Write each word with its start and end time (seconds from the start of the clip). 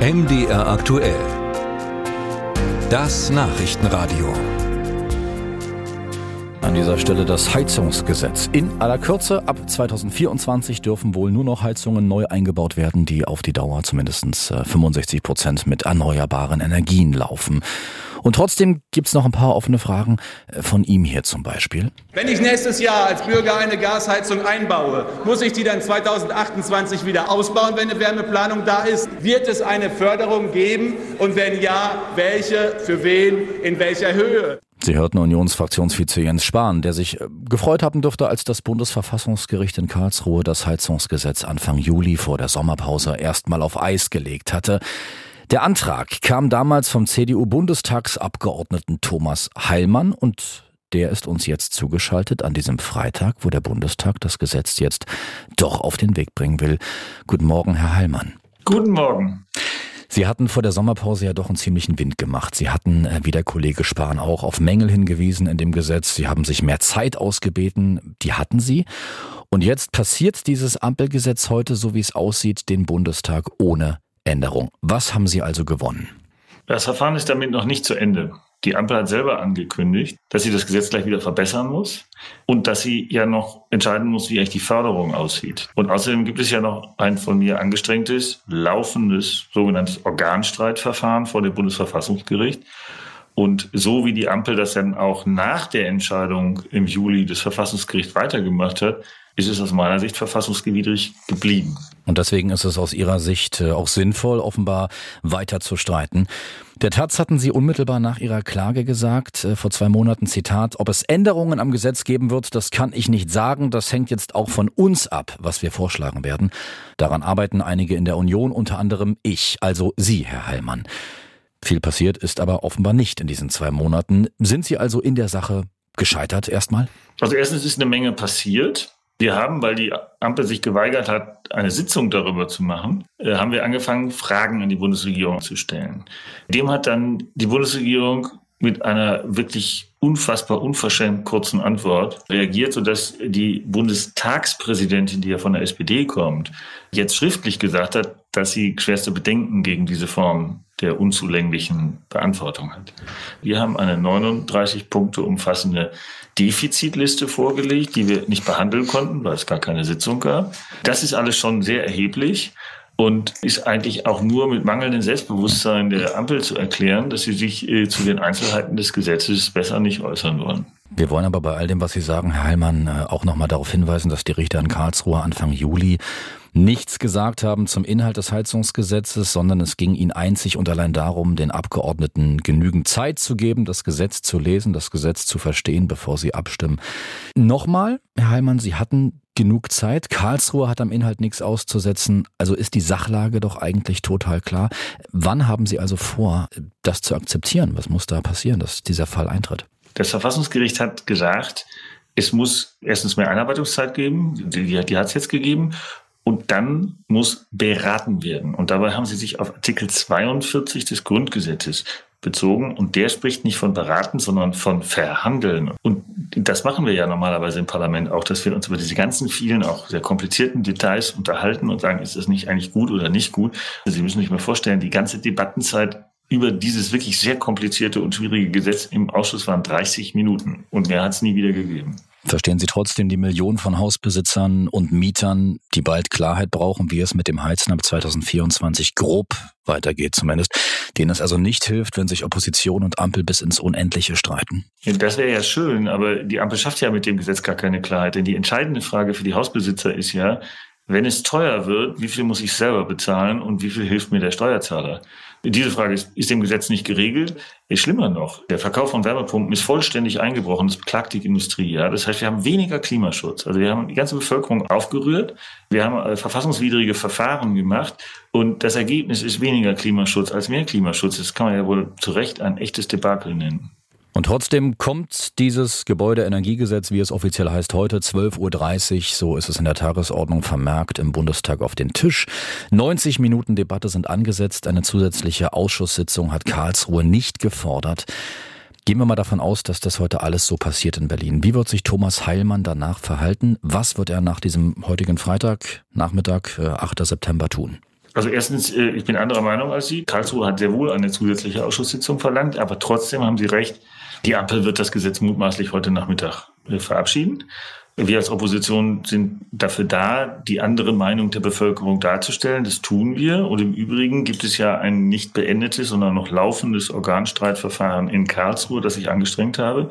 MDR 0.00 0.66
aktuell. 0.66 1.14
Das 2.88 3.28
Nachrichtenradio. 3.28 4.32
An 6.62 6.74
dieser 6.74 6.96
Stelle 6.96 7.26
das 7.26 7.54
Heizungsgesetz. 7.54 8.48
In 8.52 8.70
aller 8.80 8.96
Kürze, 8.96 9.46
ab 9.46 9.68
2024 9.68 10.80
dürfen 10.80 11.14
wohl 11.14 11.30
nur 11.30 11.44
noch 11.44 11.62
Heizungen 11.62 12.08
neu 12.08 12.24
eingebaut 12.24 12.78
werden, 12.78 13.04
die 13.04 13.26
auf 13.26 13.42
die 13.42 13.52
Dauer 13.52 13.82
zumindest 13.82 14.24
65 14.64 15.18
äh, 15.18 15.20
Prozent 15.20 15.66
mit 15.66 15.82
erneuerbaren 15.82 16.62
Energien 16.62 17.12
laufen. 17.12 17.60
Und 18.22 18.34
trotzdem 18.34 18.82
gibt's 18.90 19.14
noch 19.14 19.24
ein 19.24 19.32
paar 19.32 19.56
offene 19.56 19.78
Fragen 19.78 20.18
äh, 20.48 20.62
von 20.62 20.84
ihm 20.84 21.04
hier 21.04 21.22
zum 21.22 21.42
Beispiel. 21.42 21.90
Wenn 22.12 22.28
ich 22.28 22.40
nächstes 22.40 22.80
Jahr 22.80 23.06
als 23.06 23.22
Bürger 23.22 23.56
eine 23.56 23.78
Gasheizung 23.78 24.44
einbaue, 24.44 25.06
muss 25.24 25.42
ich 25.42 25.52
die 25.52 25.64
dann 25.64 25.80
2028 25.80 27.06
wieder 27.06 27.30
ausbauen, 27.30 27.74
wenn 27.76 27.90
eine 27.90 28.00
Wärmeplanung 28.00 28.64
da 28.64 28.82
ist? 28.82 29.08
Wird 29.22 29.48
es 29.48 29.62
eine 29.62 29.90
Förderung 29.90 30.52
geben? 30.52 30.94
Und 31.18 31.36
wenn 31.36 31.60
ja, 31.60 32.02
welche, 32.16 32.76
für 32.78 33.02
wen, 33.02 33.60
in 33.62 33.78
welcher 33.78 34.12
Höhe? 34.12 34.60
Sie 34.82 34.94
hörten 34.94 35.18
Unionsfraktionsvize 35.18 36.22
Jens 36.22 36.42
Spahn, 36.42 36.80
der 36.80 36.94
sich 36.94 37.20
äh, 37.20 37.26
gefreut 37.48 37.82
haben 37.82 38.00
dürfte, 38.00 38.28
als 38.28 38.44
das 38.44 38.62
Bundesverfassungsgericht 38.62 39.76
in 39.76 39.88
Karlsruhe 39.88 40.42
das 40.42 40.66
Heizungsgesetz 40.66 41.44
Anfang 41.44 41.76
Juli 41.76 42.16
vor 42.16 42.38
der 42.38 42.48
Sommerpause 42.48 43.16
erstmal 43.18 43.60
auf 43.60 43.80
Eis 43.80 44.08
gelegt 44.08 44.54
hatte. 44.54 44.80
Der 45.50 45.64
Antrag 45.64 46.22
kam 46.22 46.48
damals 46.48 46.88
vom 46.88 47.06
CDU-Bundestagsabgeordneten 47.06 49.00
Thomas 49.00 49.50
Heilmann 49.58 50.12
und 50.12 50.62
der 50.92 51.10
ist 51.10 51.26
uns 51.26 51.44
jetzt 51.46 51.74
zugeschaltet 51.74 52.44
an 52.44 52.54
diesem 52.54 52.78
Freitag, 52.78 53.34
wo 53.40 53.50
der 53.50 53.60
Bundestag 53.60 54.20
das 54.20 54.38
Gesetz 54.38 54.78
jetzt 54.78 55.06
doch 55.56 55.80
auf 55.80 55.96
den 55.96 56.16
Weg 56.16 56.36
bringen 56.36 56.60
will. 56.60 56.78
Guten 57.26 57.46
Morgen, 57.46 57.74
Herr 57.74 57.96
Heilmann. 57.96 58.34
Guten 58.64 58.92
Morgen. 58.92 59.44
Sie 60.08 60.28
hatten 60.28 60.46
vor 60.46 60.62
der 60.62 60.70
Sommerpause 60.70 61.26
ja 61.26 61.32
doch 61.32 61.48
einen 61.48 61.56
ziemlichen 61.56 61.98
Wind 61.98 62.16
gemacht. 62.16 62.54
Sie 62.54 62.70
hatten, 62.70 63.04
äh, 63.04 63.18
wie 63.24 63.32
der 63.32 63.42
Kollege 63.42 63.82
Spahn 63.82 64.20
auch, 64.20 64.44
auf 64.44 64.60
Mängel 64.60 64.88
hingewiesen 64.88 65.48
in 65.48 65.56
dem 65.56 65.72
Gesetz. 65.72 66.14
Sie 66.14 66.28
haben 66.28 66.44
sich 66.44 66.62
mehr 66.62 66.78
Zeit 66.78 67.16
ausgebeten. 67.16 68.14
Die 68.22 68.34
hatten 68.34 68.60
Sie. 68.60 68.84
Und 69.50 69.64
jetzt 69.64 69.90
passiert 69.90 70.46
dieses 70.46 70.76
Ampelgesetz 70.76 71.50
heute, 71.50 71.74
so 71.74 71.92
wie 71.92 72.00
es 72.00 72.14
aussieht, 72.14 72.68
den 72.68 72.86
Bundestag 72.86 73.46
ohne 73.58 73.98
Änderung. 74.24 74.70
Was 74.82 75.14
haben 75.14 75.26
Sie 75.26 75.42
also 75.42 75.64
gewonnen? 75.64 76.08
Das 76.66 76.84
Verfahren 76.84 77.16
ist 77.16 77.28
damit 77.28 77.50
noch 77.50 77.64
nicht 77.64 77.84
zu 77.84 77.94
Ende. 77.94 78.32
Die 78.64 78.76
Ampel 78.76 78.98
hat 78.98 79.08
selber 79.08 79.40
angekündigt, 79.40 80.18
dass 80.28 80.42
sie 80.42 80.52
das 80.52 80.66
Gesetz 80.66 80.90
gleich 80.90 81.06
wieder 81.06 81.20
verbessern 81.20 81.68
muss 81.68 82.04
und 82.44 82.66
dass 82.66 82.82
sie 82.82 83.08
ja 83.10 83.24
noch 83.24 83.64
entscheiden 83.70 84.06
muss, 84.06 84.28
wie 84.28 84.38
eigentlich 84.38 84.50
die 84.50 84.60
Förderung 84.60 85.14
aussieht. 85.14 85.70
Und 85.74 85.90
außerdem 85.90 86.26
gibt 86.26 86.38
es 86.38 86.50
ja 86.50 86.60
noch 86.60 86.94
ein 86.98 87.16
von 87.16 87.38
mir 87.38 87.58
angestrengtes, 87.58 88.42
laufendes 88.46 89.46
sogenanntes 89.52 90.04
Organstreitverfahren 90.04 91.24
vor 91.24 91.40
dem 91.40 91.54
Bundesverfassungsgericht. 91.54 92.62
Und 93.40 93.70
so 93.72 94.04
wie 94.04 94.12
die 94.12 94.28
Ampel 94.28 94.54
das 94.54 94.74
dann 94.74 94.94
auch 94.94 95.24
nach 95.24 95.66
der 95.66 95.88
Entscheidung 95.88 96.60
im 96.72 96.86
Juli 96.86 97.24
des 97.24 97.40
Verfassungsgerichts 97.40 98.14
weitergemacht 98.14 98.82
hat, 98.82 99.02
ist 99.34 99.48
es 99.48 99.62
aus 99.62 99.72
meiner 99.72 99.98
Sicht 99.98 100.14
verfassungsgewidrig 100.14 101.14
geblieben. 101.26 101.74
Und 102.04 102.18
deswegen 102.18 102.50
ist 102.50 102.64
es 102.64 102.76
aus 102.76 102.92
Ihrer 102.92 103.18
Sicht 103.18 103.62
äh, 103.62 103.70
auch 103.70 103.88
sinnvoll, 103.88 104.40
offenbar 104.40 104.90
weiter 105.22 105.60
zu 105.60 105.78
streiten. 105.78 106.26
Der 106.76 106.90
Taz 106.90 107.18
hatten 107.18 107.38
Sie 107.38 107.50
unmittelbar 107.50 107.98
nach 107.98 108.18
Ihrer 108.18 108.42
Klage 108.42 108.84
gesagt, 108.84 109.44
äh, 109.44 109.56
vor 109.56 109.70
zwei 109.70 109.88
Monaten 109.88 110.26
Zitat, 110.26 110.78
ob 110.78 110.90
es 110.90 111.02
Änderungen 111.02 111.60
am 111.60 111.70
Gesetz 111.70 112.04
geben 112.04 112.28
wird, 112.28 112.54
das 112.54 112.70
kann 112.70 112.92
ich 112.92 113.08
nicht 113.08 113.30
sagen, 113.30 113.70
das 113.70 113.90
hängt 113.90 114.10
jetzt 114.10 114.34
auch 114.34 114.50
von 114.50 114.68
uns 114.68 115.06
ab, 115.06 115.34
was 115.38 115.62
wir 115.62 115.70
vorschlagen 115.70 116.24
werden. 116.24 116.50
Daran 116.98 117.22
arbeiten 117.22 117.62
einige 117.62 117.94
in 117.94 118.04
der 118.04 118.18
Union, 118.18 118.52
unter 118.52 118.78
anderem 118.78 119.16
ich, 119.22 119.56
also 119.62 119.94
Sie, 119.96 120.26
Herr 120.26 120.46
Heilmann. 120.46 120.84
Viel 121.62 121.80
passiert 121.80 122.16
ist 122.16 122.40
aber 122.40 122.64
offenbar 122.64 122.92
nicht 122.92 123.20
in 123.20 123.26
diesen 123.26 123.48
zwei 123.50 123.70
Monaten. 123.70 124.28
Sind 124.38 124.64
Sie 124.64 124.78
also 124.78 125.00
in 125.00 125.14
der 125.14 125.28
Sache 125.28 125.64
gescheitert 125.96 126.48
erstmal? 126.48 126.88
Also 127.20 127.34
erstens 127.36 127.64
ist 127.64 127.78
eine 127.78 127.88
Menge 127.88 128.12
passiert. 128.12 128.94
Wir 129.18 129.36
haben, 129.36 129.60
weil 129.60 129.74
die 129.74 129.92
Ampel 130.18 130.46
sich 130.46 130.62
geweigert 130.62 131.10
hat, 131.10 131.52
eine 131.52 131.70
Sitzung 131.70 132.10
darüber 132.10 132.48
zu 132.48 132.62
machen, 132.62 133.04
äh, 133.18 133.34
haben 133.34 133.52
wir 133.52 133.64
angefangen, 133.64 134.10
Fragen 134.10 134.62
an 134.62 134.70
die 134.70 134.76
Bundesregierung 134.76 135.42
zu 135.42 135.56
stellen. 135.56 136.06
Dem 136.48 136.70
hat 136.70 136.86
dann 136.86 137.24
die 137.34 137.46
Bundesregierung 137.46 138.28
mit 138.60 138.82
einer 138.82 139.22
wirklich 139.24 139.92
unfassbar 140.00 140.62
unverschämt 140.62 141.24
kurzen 141.24 141.60
Antwort 141.60 142.24
reagiert, 142.30 142.72
sodass 142.72 143.14
die 143.22 143.60
Bundestagspräsidentin, 143.66 145.20
die 145.20 145.30
ja 145.30 145.38
von 145.38 145.52
der 145.52 145.62
SPD 145.62 146.06
kommt, 146.06 146.50
jetzt 146.92 147.16
schriftlich 147.16 147.58
gesagt 147.58 147.94
hat, 147.94 148.16
dass 148.32 148.52
sie 148.52 148.76
schwerste 148.78 149.10
Bedenken 149.10 149.62
gegen 149.62 149.86
diese 149.86 150.06
Form 150.06 150.64
der 150.80 151.00
unzulänglichen 151.00 151.98
Beantwortung 152.08 152.72
hat. 152.72 152.92
Wir 153.42 153.60
haben 153.60 153.76
eine 153.76 153.96
39 153.96 154.90
Punkte 154.90 155.22
umfassende 155.22 155.92
Defizitliste 156.38 157.28
vorgelegt, 157.28 157.96
die 157.96 158.08
wir 158.08 158.28
nicht 158.28 158.44
behandeln 158.44 158.86
konnten, 158.86 159.24
weil 159.24 159.34
es 159.34 159.46
gar 159.46 159.58
keine 159.58 159.84
Sitzung 159.84 160.20
gab. 160.20 160.54
Das 160.82 161.02
ist 161.02 161.14
alles 161.14 161.36
schon 161.36 161.62
sehr 161.62 161.84
erheblich 161.84 162.52
und 162.96 163.34
ist 163.42 163.66
eigentlich 163.66 164.06
auch 164.06 164.22
nur 164.22 164.48
mit 164.48 164.64
mangelndem 164.64 165.02
Selbstbewusstsein 165.02 165.90
der 165.90 166.16
Ampel 166.16 166.42
zu 166.42 166.56
erklären, 166.56 167.08
dass 167.10 167.22
sie 167.22 167.32
sich 167.32 167.68
äh, 167.68 167.88
zu 167.88 168.02
den 168.02 168.18
Einzelheiten 168.18 168.76
des 168.76 168.92
Gesetzes 168.92 169.50
besser 169.50 169.80
nicht 169.80 170.00
äußern 170.02 170.38
wollen. 170.40 170.66
Wir 170.90 171.08
wollen 171.08 171.24
aber 171.24 171.40
bei 171.40 171.54
all 171.54 171.66
dem, 171.66 171.80
was 171.80 171.92
Sie 171.92 172.00
sagen, 172.00 172.32
Herr 172.32 172.44
Heilmann, 172.44 172.88
äh, 172.88 173.04
auch 173.08 173.24
nochmal 173.24 173.48
darauf 173.48 173.70
hinweisen, 173.70 174.10
dass 174.10 174.24
die 174.24 174.32
Richter 174.32 174.58
in 174.58 174.68
Karlsruhe 174.68 175.20
Anfang 175.20 175.52
Juli 175.52 175.98
nichts 176.52 176.98
gesagt 176.98 177.42
haben 177.42 177.66
zum 177.66 177.84
Inhalt 177.84 178.16
des 178.16 178.32
Heizungsgesetzes, 178.32 179.32
sondern 179.32 179.60
es 179.60 179.76
ging 179.76 179.94
ihnen 179.94 180.12
einzig 180.12 180.56
und 180.56 180.68
allein 180.68 180.92
darum, 180.92 181.36
den 181.36 181.50
Abgeordneten 181.50 182.38
genügend 182.38 182.88
Zeit 182.88 183.18
zu 183.18 183.36
geben, 183.36 183.64
das 183.64 183.84
Gesetz 183.84 184.22
zu 184.22 184.38
lesen, 184.38 184.72
das 184.72 184.90
Gesetz 184.90 185.26
zu 185.26 185.38
verstehen, 185.38 185.88
bevor 185.88 186.18
sie 186.18 186.34
abstimmen. 186.34 186.80
Nochmal, 187.36 188.00
Herr 188.16 188.30
Heilmann, 188.30 188.58
Sie 188.58 188.74
hatten 188.74 189.20
genug 189.34 189.72
Zeit. 189.72 190.10
Karlsruhe 190.10 190.68
hat 190.68 190.80
am 190.80 190.92
Inhalt 190.92 191.20
nichts 191.20 191.40
auszusetzen. 191.40 192.26
Also 192.36 192.54
ist 192.54 192.74
die 192.74 192.80
Sachlage 192.80 193.40
doch 193.40 193.56
eigentlich 193.56 194.02
total 194.02 194.40
klar. 194.40 194.68
Wann 195.12 195.48
haben 195.48 195.66
Sie 195.66 195.78
also 195.78 195.96
vor, 195.96 196.48
das 196.82 197.00
zu 197.00 197.14
akzeptieren? 197.14 197.72
Was 197.74 197.88
muss 197.88 198.06
da 198.06 198.20
passieren, 198.20 198.60
dass 198.60 198.82
dieser 198.82 199.06
Fall 199.06 199.28
eintritt? 199.28 199.66
Das 199.94 200.10
Verfassungsgericht 200.10 200.80
hat 200.80 201.06
gesagt, 201.06 201.66
es 202.16 202.32
muss 202.32 202.76
erstens 202.82 203.16
mehr 203.16 203.30
Einarbeitungszeit 203.30 203.94
geben, 203.94 204.50
die, 204.50 204.66
die 204.84 204.96
hat 204.96 205.06
es 205.06 205.14
jetzt 205.14 205.28
gegeben, 205.28 205.74
und 206.24 206.50
dann 206.50 206.98
muss 207.08 207.46
beraten 207.50 208.22
werden. 208.22 208.54
Und 208.54 208.70
dabei 208.70 208.92
haben 208.92 209.06
sie 209.06 209.16
sich 209.16 209.40
auf 209.40 209.54
Artikel 209.54 209.88
42 209.88 210.84
des 210.84 211.04
Grundgesetzes 211.04 211.84
bezogen. 212.20 212.76
Und 212.76 212.96
der 212.96 213.08
spricht 213.08 213.44
nicht 213.44 213.56
von 213.56 213.72
beraten, 213.74 214.18
sondern 214.18 214.52
von 214.52 214.82
verhandeln. 214.82 215.72
Und 215.82 216.04
das 216.36 216.64
machen 216.64 216.86
wir 216.86 216.92
ja 216.92 217.06
normalerweise 217.06 217.58
im 217.58 217.66
Parlament 217.66 218.10
auch, 218.10 218.24
dass 218.24 218.44
wir 218.44 218.54
uns 218.54 218.68
über 218.68 218.76
diese 218.76 218.94
ganzen 218.94 219.28
vielen, 219.28 219.62
auch 219.62 219.88
sehr 219.88 220.00
komplizierten 220.00 220.62
Details 220.62 221.12
unterhalten 221.12 221.70
und 221.70 221.80
sagen, 221.80 222.00
ist 222.00 222.16
das 222.16 222.28
nicht 222.28 222.48
eigentlich 222.48 222.72
gut 222.72 222.90
oder 222.90 223.08
nicht 223.08 223.32
gut? 223.32 223.56
Sie 223.86 224.02
müssen 224.02 224.20
sich 224.20 224.30
mal 224.30 224.38
vorstellen, 224.38 224.80
die 224.80 224.90
ganze 224.90 225.18
Debattenzeit 225.18 226.04
über 226.28 226.52
dieses 226.52 226.92
wirklich 226.92 227.18
sehr 227.18 227.36
komplizierte 227.36 228.00
und 228.00 228.14
schwierige 228.14 228.50
Gesetz 228.50 228.86
im 228.86 229.10
Ausschuss 229.10 229.48
waren 229.48 229.62
30 229.62 230.14
Minuten. 230.14 230.64
Und 230.70 230.88
mehr 230.88 231.02
hat 231.02 231.12
es 231.12 231.22
nie 231.22 231.34
wieder 231.34 231.52
gegeben. 231.52 231.96
Verstehen 232.24 232.58
Sie 232.58 232.66
trotzdem 232.66 233.08
die 233.08 233.16
Millionen 233.16 233.58
von 233.58 233.78
Hausbesitzern 233.78 234.68
und 234.68 234.92
Mietern, 234.92 235.58
die 235.74 235.82
bald 235.82 236.10
Klarheit 236.10 236.50
brauchen, 236.50 236.90
wie 236.90 237.00
es 237.00 237.14
mit 237.14 237.28
dem 237.28 237.42
Heizen 237.42 237.72
ab 237.72 237.84
2024 237.84 238.94
grob 238.94 239.26
weitergeht 239.64 240.14
zumindest, 240.14 240.52
denen 240.98 241.10
es 241.10 241.20
also 241.20 241.38
nicht 241.38 241.64
hilft, 241.64 241.96
wenn 241.96 242.08
sich 242.08 242.24
Opposition 242.24 242.82
und 242.82 242.98
Ampel 242.98 243.24
bis 243.24 243.40
ins 243.40 243.60
Unendliche 243.60 244.16
streiten? 244.16 244.64
Ja, 244.80 244.92
das 244.92 245.16
wäre 245.16 245.30
ja 245.30 245.42
schön, 245.42 245.88
aber 245.88 246.16
die 246.16 246.40
Ampel 246.40 246.58
schafft 246.58 246.80
ja 246.80 246.90
mit 246.90 247.06
dem 247.06 247.16
Gesetz 247.16 247.42
gar 247.42 247.54
keine 247.54 247.80
Klarheit. 247.80 248.16
Denn 248.16 248.24
die 248.24 248.36
entscheidende 248.36 248.80
Frage 248.80 249.14
für 249.14 249.24
die 249.24 249.34
Hausbesitzer 249.34 249.94
ist 249.94 250.12
ja, 250.12 250.40
wenn 250.90 251.04
es 251.04 251.22
teuer 251.22 251.66
wird, 251.66 252.00
wie 252.00 252.08
viel 252.08 252.24
muss 252.24 252.40
ich 252.40 252.52
selber 252.52 252.84
bezahlen 252.84 253.40
und 253.40 253.62
wie 253.62 253.70
viel 253.70 253.84
hilft 253.84 254.10
mir 254.10 254.18
der 254.18 254.32
Steuerzahler? 254.32 255.02
Diese 255.44 255.70
Frage 255.70 255.94
ist, 255.94 256.14
ist 256.16 256.28
dem 256.28 256.40
Gesetz 256.40 256.68
nicht 256.68 256.84
geregelt. 256.84 257.36
Ist 257.68 257.80
schlimmer 257.80 258.10
noch, 258.10 258.46
der 258.48 258.58
Verkauf 258.58 258.90
von 258.90 259.04
Wärmepumpen 259.04 259.52
ist 259.52 259.62
vollständig 259.62 260.20
eingebrochen. 260.20 260.66
Das 260.66 260.76
beklagt 260.76 261.14
die 261.14 261.24
Industrie. 261.24 261.70
Ja? 261.70 261.88
Das 261.88 262.06
heißt, 262.06 262.20
wir 262.20 262.28
haben 262.28 262.44
weniger 262.44 262.78
Klimaschutz. 262.78 263.46
Also 263.46 263.58
wir 263.58 263.70
haben 263.70 263.88
die 263.88 263.94
ganze 263.94 264.16
Bevölkerung 264.16 264.66
aufgerührt. 264.66 265.34
Wir 265.70 265.84
haben 265.84 266.10
äh, 266.10 266.16
verfassungswidrige 266.16 266.92
Verfahren 266.92 267.54
gemacht. 267.54 267.94
Und 268.32 268.64
das 268.64 268.76
Ergebnis 268.76 269.22
ist 269.22 269.40
weniger 269.40 269.74
Klimaschutz 269.74 270.30
als 270.30 270.50
mehr 270.50 270.64
Klimaschutz. 270.64 271.16
Das 271.16 271.32
kann 271.32 271.46
man 271.46 271.56
ja 271.56 271.64
wohl 271.64 271.92
zu 272.00 272.10
Recht 272.10 272.42
ein 272.42 272.58
echtes 272.58 272.88
Debakel 272.88 273.34
nennen. 273.34 273.70
Und 274.12 274.26
trotzdem 274.26 274.76
kommt 274.76 275.38
dieses 275.38 275.84
Gebäudeenergiegesetz, 275.84 276.90
wie 276.90 276.98
es 276.98 277.12
offiziell 277.12 277.48
heißt, 277.50 277.72
heute 277.74 277.98
12.30 277.98 278.96
Uhr, 278.96 279.02
so 279.02 279.36
ist 279.36 279.48
es 279.48 279.56
in 279.56 279.64
der 279.64 279.74
Tagesordnung 279.74 280.42
vermerkt, 280.42 280.98
im 280.98 281.12
Bundestag 281.12 281.60
auf 281.60 281.74
den 281.74 281.92
Tisch. 281.92 282.26
90 282.70 283.18
Minuten 283.20 283.54
Debatte 283.54 283.88
sind 283.88 284.10
angesetzt. 284.10 284.66
Eine 284.66 284.82
zusätzliche 284.82 285.52
Ausschusssitzung 285.52 286.32
hat 286.32 286.44
Karlsruhe 286.44 287.04
nicht 287.04 287.38
gefordert. 287.38 288.06
Gehen 288.84 288.98
wir 288.98 289.04
mal 289.04 289.14
davon 289.14 289.40
aus, 289.40 289.62
dass 289.62 289.78
das 289.78 290.00
heute 290.00 290.22
alles 290.22 290.46
so 290.46 290.56
passiert 290.56 290.96
in 290.96 291.06
Berlin. 291.06 291.44
Wie 291.44 291.54
wird 291.54 291.68
sich 291.68 291.84
Thomas 291.84 292.26
Heilmann 292.26 292.62
danach 292.62 292.98
verhalten? 292.98 293.58
Was 293.62 293.98
wird 293.98 294.10
er 294.10 294.20
nach 294.20 294.40
diesem 294.40 294.74
heutigen 294.86 295.18
Freitag, 295.18 295.84
Nachmittag, 295.92 296.58
8. 296.58 296.98
Äh, 296.98 297.04
September 297.04 297.48
tun? 297.48 297.78
Also 298.14 298.28
erstens, 298.28 298.74
äh, 298.74 298.90
ich 298.90 299.04
bin 299.04 299.16
anderer 299.16 299.42
Meinung 299.42 299.70
als 299.70 299.86
Sie. 299.86 300.04
Karlsruhe 300.04 300.46
hat 300.46 300.58
sehr 300.58 300.72
wohl 300.72 300.90
eine 300.90 301.10
zusätzliche 301.10 301.64
Ausschusssitzung 301.64 302.18
verlangt, 302.18 302.58
aber 302.58 302.78
trotzdem 302.78 303.22
haben 303.22 303.38
Sie 303.38 303.46
recht, 303.46 303.80
die 304.24 304.36
Ampel 304.36 304.64
wird 304.64 304.78
das 304.78 304.92
Gesetz 304.92 305.20
mutmaßlich 305.20 305.72
heute 305.72 305.90
Nachmittag 305.90 306.48
äh, 306.68 306.78
verabschieden. 306.78 307.44
Wir 307.96 308.16
als 308.16 308.30
Opposition 308.30 309.04
sind 309.04 309.40
dafür 309.50 309.84
da, 309.84 310.26
die 310.26 310.60
andere 310.60 310.92
Meinung 310.92 311.30
der 311.30 311.40
Bevölkerung 311.40 312.00
darzustellen. 312.00 312.64
Das 312.64 312.80
tun 312.80 313.16
wir. 313.16 313.46
Und 313.46 313.60
im 313.60 313.74
Übrigen 313.74 314.24
gibt 314.24 314.42
es 314.42 314.56
ja 314.56 314.78
ein 314.78 315.08
nicht 315.08 315.34
beendetes, 315.34 315.88
sondern 315.88 316.14
noch 316.14 316.30
laufendes 316.30 316.90
Organstreitverfahren 316.90 318.08
in 318.08 318.26
Karlsruhe, 318.26 318.80
das 318.80 318.96
ich 318.96 319.10
angestrengt 319.10 319.58
habe. 319.58 319.90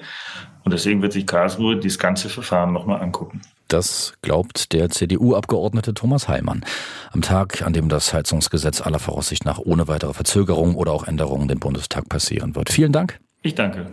Und 0.64 0.74
deswegen 0.74 1.02
wird 1.02 1.14
sich 1.14 1.28
Karlsruhe 1.28 1.78
dieses 1.78 2.00
ganze 2.00 2.30
Verfahren 2.30 2.74
nochmal 2.74 3.02
angucken. 3.02 3.42
Das 3.68 4.14
glaubt 4.24 4.74
der 4.74 4.90
CDU-Abgeordnete 4.90 5.94
Thomas 5.94 6.28
Heilmann. 6.28 6.66
Am 7.12 7.22
Tag, 7.22 7.62
an 7.62 7.74
dem 7.74 7.90
das 7.90 8.12
Heizungsgesetz 8.14 8.82
aller 8.82 9.00
Voraussicht 9.00 9.46
nach 9.46 9.60
ohne 9.60 9.88
weitere 9.88 10.14
Verzögerung 10.14 10.76
oder 10.76 10.92
auch 10.92 11.04
Änderungen 11.04 11.48
den 11.48 11.60
Bundestag 11.60 12.10
passieren 12.10 12.56
wird. 12.56 12.72
Vielen 12.72 12.92
Dank. 12.92 13.20
Ich 13.44 13.54
danke. 13.54 13.86